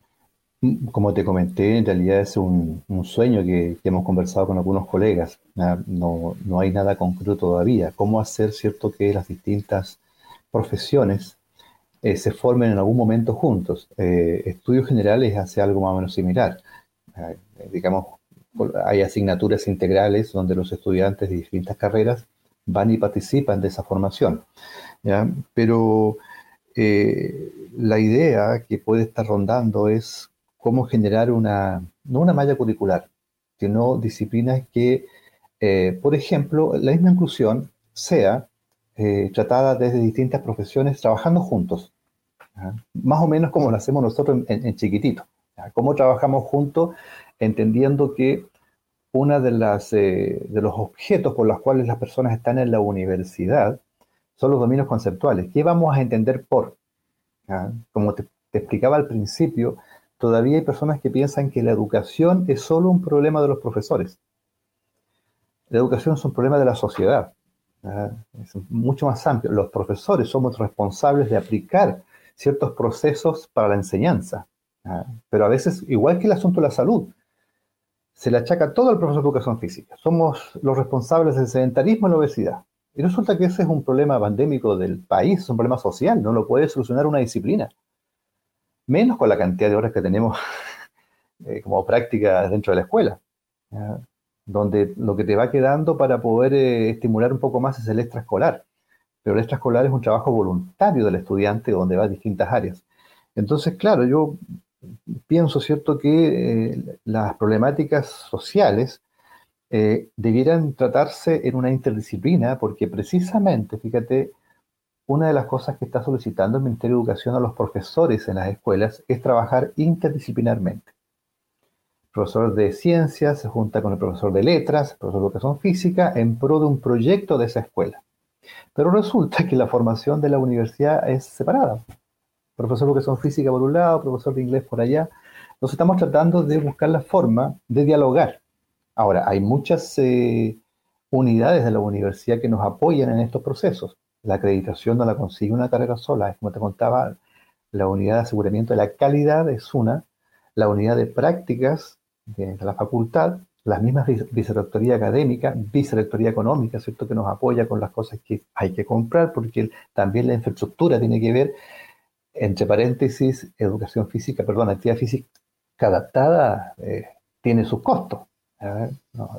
[0.92, 5.38] Como te comenté, en realidad es un, sueño que, hemos conversado con algunos colegas.
[5.54, 7.92] No, no, hay nada concreto todavía.
[7.94, 9.98] ¿Cómo hacer cierto que las distintas
[10.50, 11.36] profesiones
[12.00, 13.88] eh, se formen en algún momento juntos?
[13.98, 16.62] Eh, estudios generales hace algo más o menos similar.
[17.72, 18.06] digamos,
[18.84, 22.26] hay asignaturas integrales donde los estudiantes de distintas carreras
[22.66, 24.44] van y participan de esa formación.
[25.54, 26.16] Pero
[26.74, 33.08] eh, la idea que puede estar rondando es cómo generar una, no una malla curricular,
[33.58, 35.06] sino disciplinas que,
[35.60, 38.48] eh, por ejemplo, la misma inclusión sea
[38.96, 41.92] eh, tratada desde distintas profesiones trabajando juntos,
[42.94, 45.26] más o menos como lo hacemos nosotros en, chiquitito.
[45.72, 46.94] ¿Cómo trabajamos juntos
[47.44, 48.46] entendiendo que
[49.12, 49.50] uno de,
[49.92, 53.80] eh, de los objetos por los cuales las personas están en la universidad
[54.34, 55.50] son los dominios conceptuales.
[55.52, 56.76] ¿Qué vamos a entender por?
[57.48, 57.70] ¿Ah?
[57.92, 59.78] Como te, explicaba al principio,
[60.18, 64.18] todavía hay personas que piensan que la educación es solo un problema de los profesores.
[65.68, 67.32] La educación es un problema de la sociedad.
[67.84, 68.10] ¿Ah?
[68.40, 69.52] Es mucho más amplio.
[69.52, 72.02] Los profesores somos responsables de aplicar
[72.34, 74.46] ciertos procesos para la enseñanza.
[74.84, 75.04] ¿Ah?
[75.30, 77.08] Pero a veces, igual que el asunto de la salud,
[78.14, 79.96] se le achaca todo al profesor de educación física.
[79.96, 82.64] Somos los responsables del sedentarismo y la obesidad.
[82.94, 86.32] Y resulta que ese es un problema pandémico del país, es un problema social, no
[86.32, 87.68] lo puede solucionar una disciplina.
[88.86, 90.38] Menos con la cantidad de horas que tenemos
[91.44, 93.20] eh, como práctica dentro de la escuela,
[94.46, 97.98] donde lo que te va quedando para poder eh, estimular un poco más es el
[97.98, 98.64] extraescolar.
[99.24, 102.84] Pero el extraescolar es un trabajo voluntario del estudiante donde va a distintas áreas.
[103.34, 104.36] Entonces, claro, yo
[105.26, 109.02] pienso, ¿cierto?, que eh, las problemáticas sociales
[109.70, 114.32] eh, debieran tratarse en una interdisciplina, porque precisamente, fíjate,
[115.06, 118.36] una de las cosas que está solicitando el Ministerio de Educación a los profesores en
[118.36, 120.92] las escuelas es trabajar interdisciplinarmente.
[122.04, 125.58] El profesor de ciencias se junta con el profesor de letras, el profesor de educación
[125.60, 128.02] física, en pro de un proyecto de esa escuela.
[128.74, 131.84] Pero resulta que la formación de la universidad es separada
[132.56, 135.08] profesor de educación física por un lado, profesor de inglés por allá.
[135.54, 138.40] Entonces estamos tratando de buscar la forma de dialogar.
[138.94, 140.58] Ahora, hay muchas eh,
[141.10, 143.96] unidades de la universidad que nos apoyan en estos procesos.
[144.22, 147.16] La acreditación no la consigue una carrera sola, es como te contaba,
[147.72, 150.04] la unidad de aseguramiento de la calidad es una,
[150.54, 157.08] la unidad de prácticas de la facultad, las mismas vicerrectoría académica, vicerrectoría económica, ¿cierto?
[157.08, 161.20] Que nos apoya con las cosas que hay que comprar, porque también la infraestructura tiene
[161.20, 161.54] que ver
[162.34, 165.28] entre paréntesis, educación física, perdón, actividad física
[165.78, 167.06] adaptada eh,
[167.40, 168.20] tiene sus costos.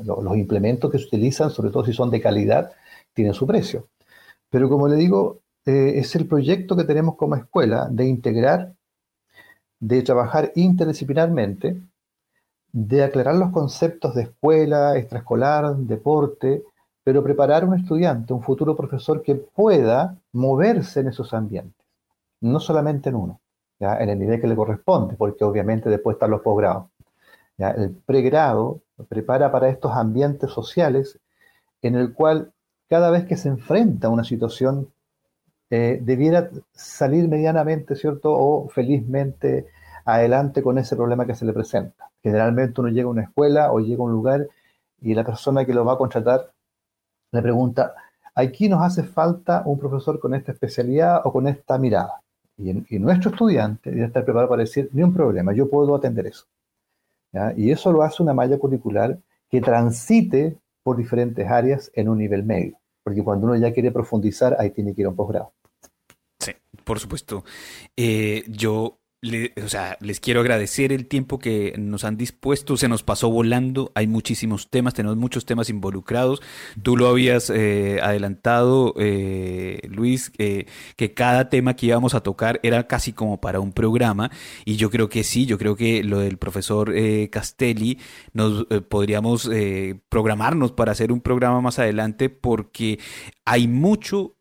[0.04, 2.72] los, implementos que se utilizan, sobre todo si son de calidad,
[3.14, 3.88] tienen su precio.
[4.50, 8.74] Pero como le digo, eh, es el proyecto que tenemos como escuela de integrar,
[9.80, 11.82] de trabajar interdisciplinarmente,
[12.72, 16.64] de aclarar los conceptos de escuela, extraescolar, deporte,
[17.04, 21.85] pero preparar a un estudiante, un futuro profesor que pueda moverse en esos ambientes
[22.46, 23.42] no solamente en uno,
[23.80, 23.98] ¿ya?
[23.98, 26.88] en el nivel que le corresponde, porque obviamente después están los posgrados.
[27.58, 31.20] El pregrado prepara para estos ambientes sociales
[31.82, 32.52] en el cual
[32.90, 34.92] cada vez que se enfrenta a una situación
[35.70, 38.32] eh, debiera salir medianamente, ¿cierto?
[38.32, 39.68] O felizmente
[40.06, 42.12] adelante con ese problema que se le presenta.
[42.22, 44.48] Generalmente uno llega a una escuela o llega a un lugar
[45.02, 46.52] y la persona que lo va a contratar
[47.32, 47.96] le pregunta,
[48.34, 52.22] aquí nos hace falta un profesor con esta especialidad o con esta mirada.
[52.58, 56.46] Y, nuestro estudiante debe estar preparado para decir, ni un problema, yo puedo atender eso.
[57.58, 62.44] Y eso lo hace una malla curricular que transite por diferentes áreas en un nivel
[62.44, 62.78] medio.
[63.04, 65.52] Porque cuando uno ya quiere profundizar, ahí tiene que ir a un posgrado.
[66.40, 67.44] Sí, por supuesto.
[67.98, 69.00] Eh, yo
[69.64, 72.78] o sea, les quiero agradecer el tiempo que nos han dispuesto.
[72.78, 73.92] Se nos pasó volando.
[73.96, 76.42] Hay muchísimos temas, tenemos muchos temas involucrados.
[76.84, 82.88] Tú lo habías eh, adelantado, eh, Luis, que cada tema que íbamos a tocar era
[82.88, 84.30] casi como para un programa.
[84.64, 87.98] Y yo creo que sí, yo creo que lo del profesor eh, Castelli
[88.34, 89.50] nos podríamos
[90.10, 93.00] programarnos para hacer un programa más adelante porque
[93.46, 94.36] hay mucho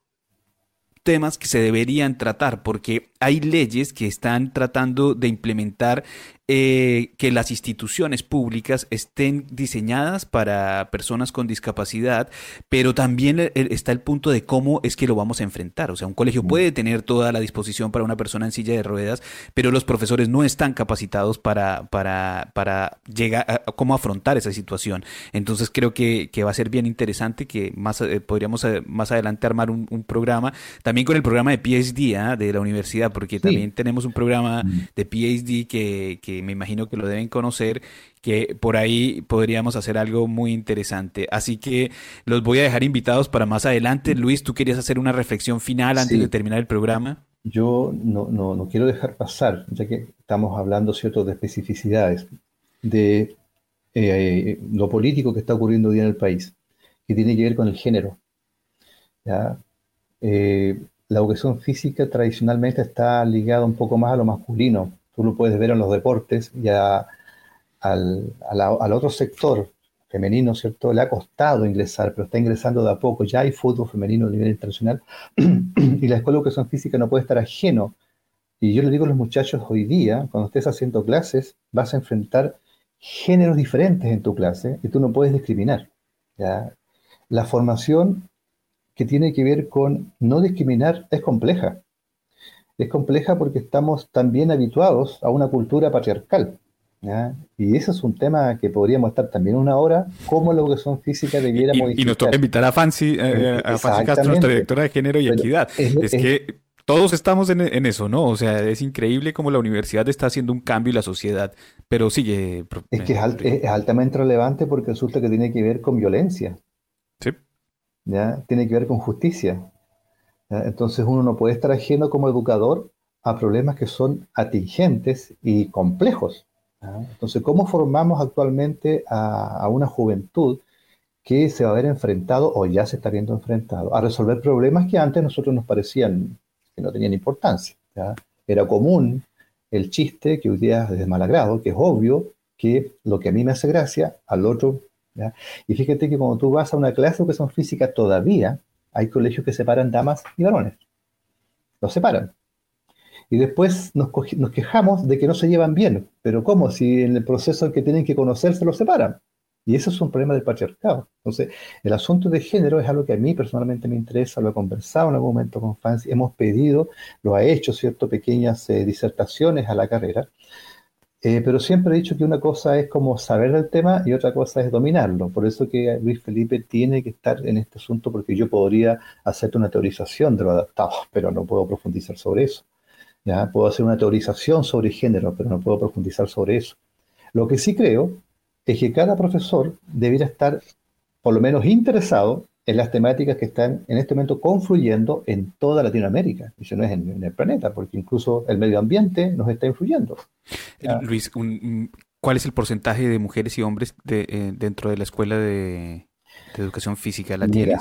[1.05, 6.05] temas que se deberían tratar, porque hay leyes que están tratando de implementar
[6.47, 12.29] eh, que las instituciones públicas estén diseñadas para personas con discapacidad,
[12.69, 15.91] pero también e, e, está el punto de cómo es que lo vamos a enfrentar.
[15.91, 16.47] O sea, un colegio mm.
[16.47, 19.23] puede tener toda la disposición para una persona en silla de ruedas,
[19.55, 25.03] pero los profesores no están capacitados para, para, para llegar a cómo afrontar esa situación.
[25.33, 29.47] Entonces creo que, va a ser bien interesante que más eh, podríamos eh, más adelante
[29.47, 32.37] armar un, programa, también con el programa de PhD ¿ah?
[32.37, 34.89] de la universidad, porque también tenemos un programa mm.
[34.95, 37.81] de PhD que me imagino que lo deben conocer,
[38.25, 41.29] que por ahí podríamos hacer algo muy interesante.
[41.31, 41.91] Así que
[42.25, 44.15] los voy a dejar invitados para más adelante.
[44.15, 47.27] Luis, ¿tú querías hacer una reflexión final antes de terminar el programa?
[47.45, 52.27] Yo no, no, quiero dejar pasar, ya que estamos hablando, ¿cierto?, de especificidades,
[52.81, 53.37] de
[53.93, 56.55] eh, lo político que está ocurriendo hoy en el país,
[57.07, 58.17] que tiene que ver con el género.
[60.23, 60.79] Eh,
[61.15, 65.57] la educación física tradicionalmente está ligada un poco más a lo masculino, Tú lo puedes
[65.61, 67.07] ver en los deportes y al,
[68.93, 69.71] otro sector
[70.09, 70.93] femenino, ¿cierto?
[70.93, 73.23] Le ha costado ingresar, pero está ingresando de a poco.
[73.23, 75.03] Ya hay fútbol femenino a nivel internacional
[75.37, 77.95] y la escuela de educación física no puede estar ajeno.
[78.59, 81.99] Y yo le digo a los muchachos hoy día, cuando estés haciendo clases, vas a
[81.99, 82.59] enfrentar
[82.99, 85.91] géneros diferentes en tu clase y tú no puedes discriminar.
[87.29, 88.29] La formación
[88.95, 91.81] que tiene que ver con no discriminar es compleja.
[92.79, 96.59] Es compleja porque estamos también habituados a una cultura patriarcal.
[97.59, 101.41] Y ese es un tema que podríamos estar también una hora, cómo la educación física
[101.41, 102.03] debiera y, modificar.
[102.03, 105.29] Y nos toca invitar a Fancy, eh, a Fancy Castro, nuestra directora de Género y
[105.29, 105.69] Equidad.
[105.77, 108.25] Es, que todos estamos en, eso, ¿no?
[108.25, 111.53] O sea, es increíble cómo la universidad está haciendo un cambio y la sociedad,
[111.89, 112.65] pero sigue...
[112.91, 116.57] Es que es, altamente relevante porque resulta que tiene que ver con violencia.
[118.05, 118.43] ¿Ya?
[118.47, 119.71] Tiene que ver con justicia.
[120.51, 122.91] Entonces uno no puede estar ajeno como educador
[123.23, 126.47] a problemas que son atingentes y complejos.
[127.11, 130.59] Entonces, ¿cómo formamos actualmente a, una juventud
[131.23, 134.91] que se va a ver enfrentado o ya se está viendo enfrentado a resolver problemas
[134.91, 136.39] que antes nosotros nos parecían
[136.77, 137.77] que no tenían importancia?
[138.47, 139.23] Era común
[139.71, 143.31] el chiste que hoy día es de mal agrado, que es obvio que lo que
[143.31, 144.81] a mí me hace gracia, al otro.
[145.67, 148.61] Y fíjate que cuando tú vas a una clase de educación física todavía
[148.93, 150.75] hay colegios que separan damas y varones.
[151.81, 152.33] Los separan.
[153.31, 156.09] Y después nos, nos, quejamos de que no se llevan bien.
[156.23, 156.71] Pero ¿cómo?
[156.71, 159.21] Si en el proceso en que tienen que conocerse los separan.
[159.67, 161.09] Y eso es un problema del patriarcado.
[161.19, 161.49] Entonces,
[161.83, 165.09] el asunto de género es algo que a mí personalmente me interesa, lo he conversado
[165.09, 166.91] en algún momento con Fancy, hemos pedido,
[167.23, 170.29] lo ha hecho, ¿cierto?, pequeñas eh, disertaciones a la carrera,
[171.27, 174.35] eh, pero siempre he dicho que una cosa es como saber del tema y otra
[174.35, 175.31] cosa es dominarlo.
[175.31, 179.57] Por eso que Luis Felipe tiene que estar en este asunto, porque yo podría hacerte
[179.57, 182.63] una teorización de lo adaptado, pero no puedo profundizar sobre eso.
[183.25, 183.51] ¿ya?
[183.51, 186.75] Puedo hacer una teorización sobre género, pero no puedo profundizar sobre eso.
[187.33, 188.11] Lo que sí creo
[188.67, 190.61] es que cada profesor debiera estar
[191.23, 195.83] por lo menos interesado en las temáticas que están en este momento confluyendo en toda
[195.83, 199.67] Latinoamérica, y si no es en, el planeta, porque incluso el medio ambiente nos está
[199.67, 200.17] influyendo.
[201.03, 201.31] Luis,
[202.21, 206.09] ¿cuál es el porcentaje de mujeres y hombres eh, dentro de la escuela de,
[206.57, 207.37] educación física?
[207.37, 207.81] ¿La tienes?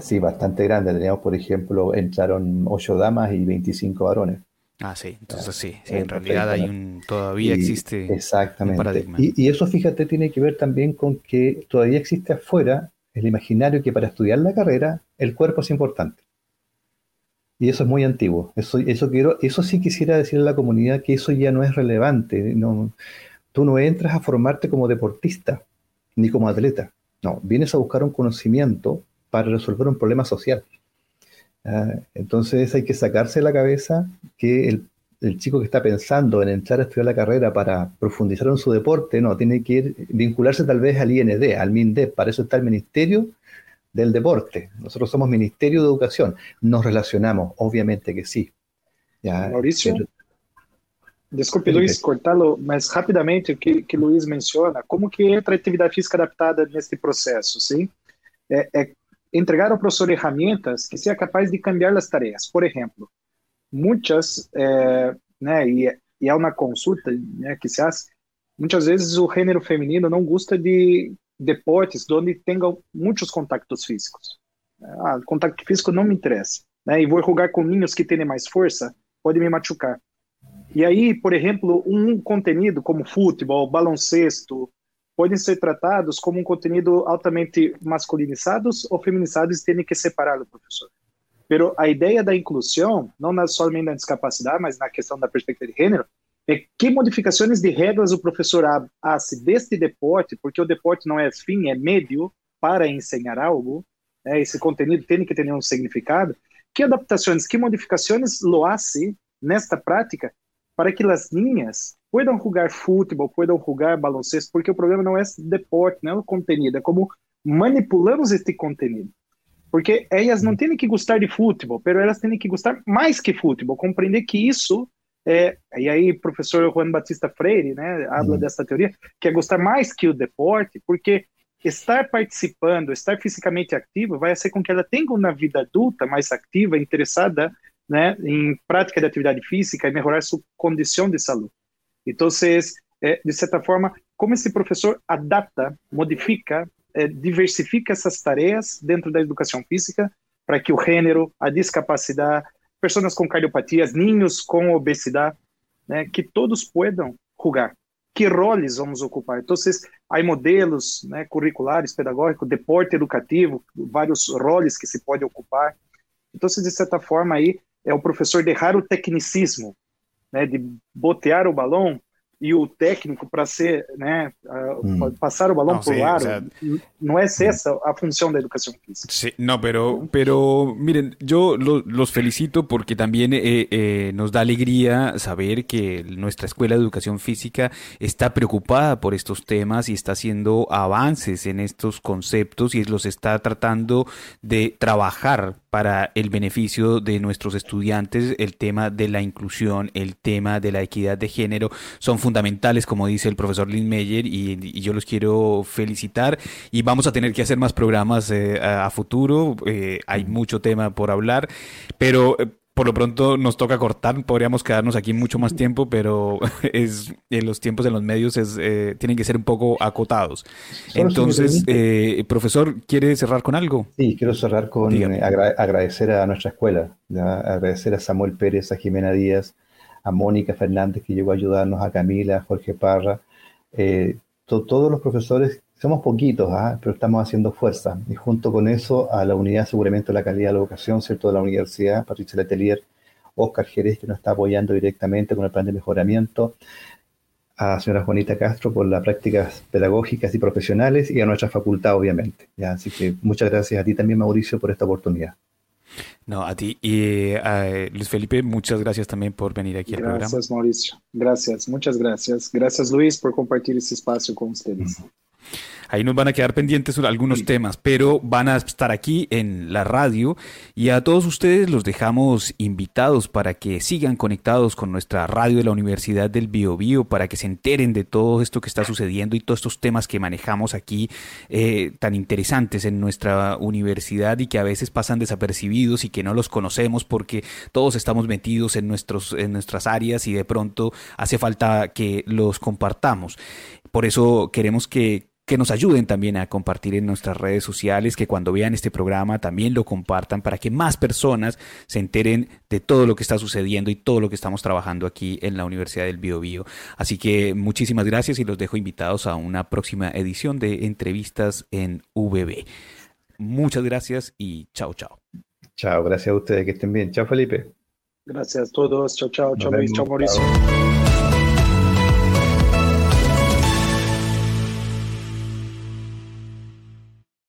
[0.00, 0.94] sí, bastante grande.
[0.94, 4.40] Teníamos, por ejemplo, entraron ocho damas y 25 varones.
[4.80, 8.78] Ah, sí, entonces sí, en realidad hay un, todavía existe exactamente.
[8.78, 9.18] un paradigma.
[9.20, 13.92] Y, eso, fíjate, tiene que ver también con que todavía existe afuera el imaginario que
[13.92, 16.22] para estudiar la carrera el cuerpo es importante.
[17.58, 18.52] Y eso es muy antiguo.
[18.54, 21.74] Eso, eso, quiero, eso sí quisiera decirle a la comunidad que eso ya no es
[21.74, 22.54] relevante.
[22.54, 22.92] No,
[23.52, 25.62] tú no entras a formarte como deportista
[26.14, 26.92] ni como atleta.
[27.22, 30.64] No, vienes a buscar un conocimiento para resolver un problema social.
[31.64, 34.86] Ah, entonces hay que sacarse de la cabeza que el,
[35.38, 39.20] chico que está pensando en entrar a estudiar la carrera para profundizar en su deporte,
[39.20, 42.62] no, tiene que ir, vincularse tal vez al IND, al MINDEP, para eso está el
[42.62, 43.28] Ministerio
[43.92, 44.70] del Deporte.
[44.78, 46.36] Nosotros somos Ministerio de Educación.
[46.60, 48.52] Nos relacionamos, obviamente que sí.
[49.22, 49.96] Mauricio,
[51.30, 55.94] desculpe Luis cortarlo, mas rapidamente o que, que Luis menciona, como que entra a atividade
[55.94, 57.88] física adaptada neste processo, sim?
[58.48, 58.92] É, é
[59.32, 62.46] entregar ao professor ferramentas que seja capaz de cambiar as tarefas.
[62.46, 63.10] Por exemplo,
[63.72, 68.06] muitas, é, né, e, e é uma consulta né, que se faz,
[68.58, 74.38] muitas vezes o gênero feminino não gosta de deportes onde tenha muitos contactos físicos.
[74.82, 76.62] Ah, contato físico não me interessa.
[76.86, 80.00] Né, e vou jogar com meninos que têm mais força, pode me machucar.
[80.74, 84.70] E aí, por exemplo, um conteúdo como futebol, baloncesto,
[85.16, 90.88] podem ser tratados como um conteúdo altamente masculinizados ou feminizados e tem que separá-lo, professor.
[91.48, 95.76] Pero a ideia da inclusão, não somente na discapacidade, mas na questão da perspectiva de
[95.76, 96.04] gênero,
[96.46, 98.64] é que modificações de regras o professor
[99.02, 103.84] hace deste deporte, porque o deporte não é fim, é meio para ensinar algo,
[104.24, 104.40] né?
[104.40, 106.36] esse conteúdo tem que ter um significado,
[106.74, 110.32] que adaptações, que modificações lo hace nesta prática
[110.76, 115.22] para que as linhas puedan jugar fútbol, puedan jugar baloncesto, porque o problema não é
[115.38, 117.08] deporte, não é o conteúdo, é como
[117.44, 119.10] manipulamos este conteúdo.
[119.70, 123.34] Porque elas não têm que gostar de futebol, mas elas têm que gostar mais que
[123.34, 124.88] futebol, compreender que isso
[125.26, 128.40] é, e aí professor Juan Batista Freire, né, habla uhum.
[128.40, 128.90] dessa teoria,
[129.20, 131.26] que é gostar mais que o deporte, porque
[131.62, 136.32] estar participando, estar fisicamente ativo, vai fazer com que ela tenha uma vida adulta mais
[136.32, 137.52] ativa, interessada,
[137.86, 141.50] né, em prática de atividade física e melhorar sua condição de saúde.
[142.06, 142.28] Então,
[143.02, 146.66] é, de certa forma, como esse professor adapta, modifica,
[146.98, 150.10] é, diversifica essas tarefas dentro da educação física
[150.44, 152.46] para que o gênero, a discapacidade,
[152.80, 155.36] pessoas com cardiopatias, ninhos com obesidade,
[155.86, 157.72] né, que todos possam jogar.
[158.14, 159.38] Que roles vamos ocupar?
[159.38, 159.54] Então,
[160.10, 165.76] há modelos né, curriculares, pedagógicos, deporte educativo, vários roles que se pode ocupar.
[166.34, 169.76] Então, de certa forma, aí é o professor deixar o tecnicismo
[170.32, 170.58] né, de
[170.92, 172.00] botear o balão
[172.40, 174.32] e o técnico para ser, né,
[175.18, 176.00] pasar o balón no, por sí.
[176.00, 176.42] O sea,
[177.00, 179.12] no es esa a función de educación física.
[179.12, 184.40] Sí, no, pero, pero miren, yo lo, los felicito porque también eh, eh, nos da
[184.40, 190.12] alegría saber que nuestra Escuela de Educación Física está preocupada por estos temas y está
[190.12, 194.06] haciendo avances en estos conceptos y los está tratando
[194.42, 198.34] de trabajar para el beneficio de nuestros estudiantes.
[198.38, 202.27] El tema de la inclusión, el tema de la equidad de género son fundamentales,
[202.86, 206.38] como dice el profesor Lynn Meyer, y, yo los quiero felicitar.
[206.70, 209.56] Y vamos a tener que hacer más programas eh, a, futuro.
[209.66, 211.48] Eh, hay mucho tema por hablar,
[211.98, 212.48] pero eh,
[212.78, 216.38] por lo pronto nos toca cortar, podríamos quedarnos aquí mucho más tiempo, pero
[216.72, 220.46] es en los tiempos en los medios es, eh, tienen que ser un poco acotados.
[220.94, 223.88] Entonces, eh, profesor, ¿quiere cerrar con algo?
[223.96, 229.10] Sí, quiero cerrar con eh, agradecer a nuestra escuela, agradecer a Samuel Pérez, a Jimena
[229.10, 229.56] Díaz,
[230.08, 233.20] a Mónica Fernández que llegó a ayudarnos, a Camila, a Jorge Parra,
[234.46, 236.78] todos los profesores somos poquitos, ¿ah?
[236.80, 237.98] pero estamos haciendo fuerza.
[238.08, 241.02] Y junto con eso, a la unidad de aseguramiento de la calidad de la educación,
[241.02, 241.28] ¿cierto?
[241.28, 242.82] De la universidad, Patricia Letelier,
[243.36, 246.54] Oscar Jerez, que nos está apoyando directamente con el plan de mejoramiento,
[247.56, 252.48] a señora Juanita Castro por las prácticas pedagógicas y profesionales y a nuestra facultad, obviamente.
[252.64, 255.34] Así que muchas gracias a ti también, Mauricio, por esta oportunidad.
[256.26, 256.78] No, a ti.
[256.80, 260.18] Y a Luis Felipe, muchas gracias también por venir aquí al programa.
[260.18, 261.02] Gracias, Mauricio.
[261.12, 262.50] Gracias, muchas gracias.
[262.52, 264.98] Gracias, Luis, por compartir este espacio con ustedes.
[265.88, 269.84] Ahí nos van a quedar pendientes algunos temas, pero van a estar aquí en la
[269.84, 270.36] radio
[270.74, 275.64] y a todos ustedes los dejamos invitados para que sigan conectados con nuestra radio de
[275.64, 279.34] la Universidad del Bio, Bio para que se enteren de todo esto que está sucediendo
[279.36, 281.08] y todos estos temas que manejamos aquí
[281.48, 286.34] eh, tan interesantes en nuestra universidad y que a veces pasan desapercibidos y que no
[286.34, 291.38] los conocemos porque todos estamos metidos en, nuestros, en nuestras áreas y de pronto hace
[291.38, 293.38] falta que los compartamos.
[293.90, 298.26] Por eso queremos que, que nos ayuden también a compartir en nuestras redes sociales, que
[298.26, 303.06] cuando vean este programa también lo compartan para que más personas se enteren de todo
[303.06, 306.18] lo que está sucediendo y todo lo que estamos trabajando aquí en la Universidad del
[306.18, 306.66] Bio, Bio.
[306.96, 312.02] Así que muchísimas gracias y los dejo invitados a una próxima edición de entrevistas en
[312.14, 312.66] VB.
[313.38, 315.18] Muchas gracias y chao, chao.
[315.76, 317.10] Chao, gracias a ustedes, que estén bien.
[317.10, 317.72] Chao, Felipe.
[318.26, 319.16] Gracias a todos.
[319.16, 320.42] Chao, chao, chao, Luis, chao, Mauricio.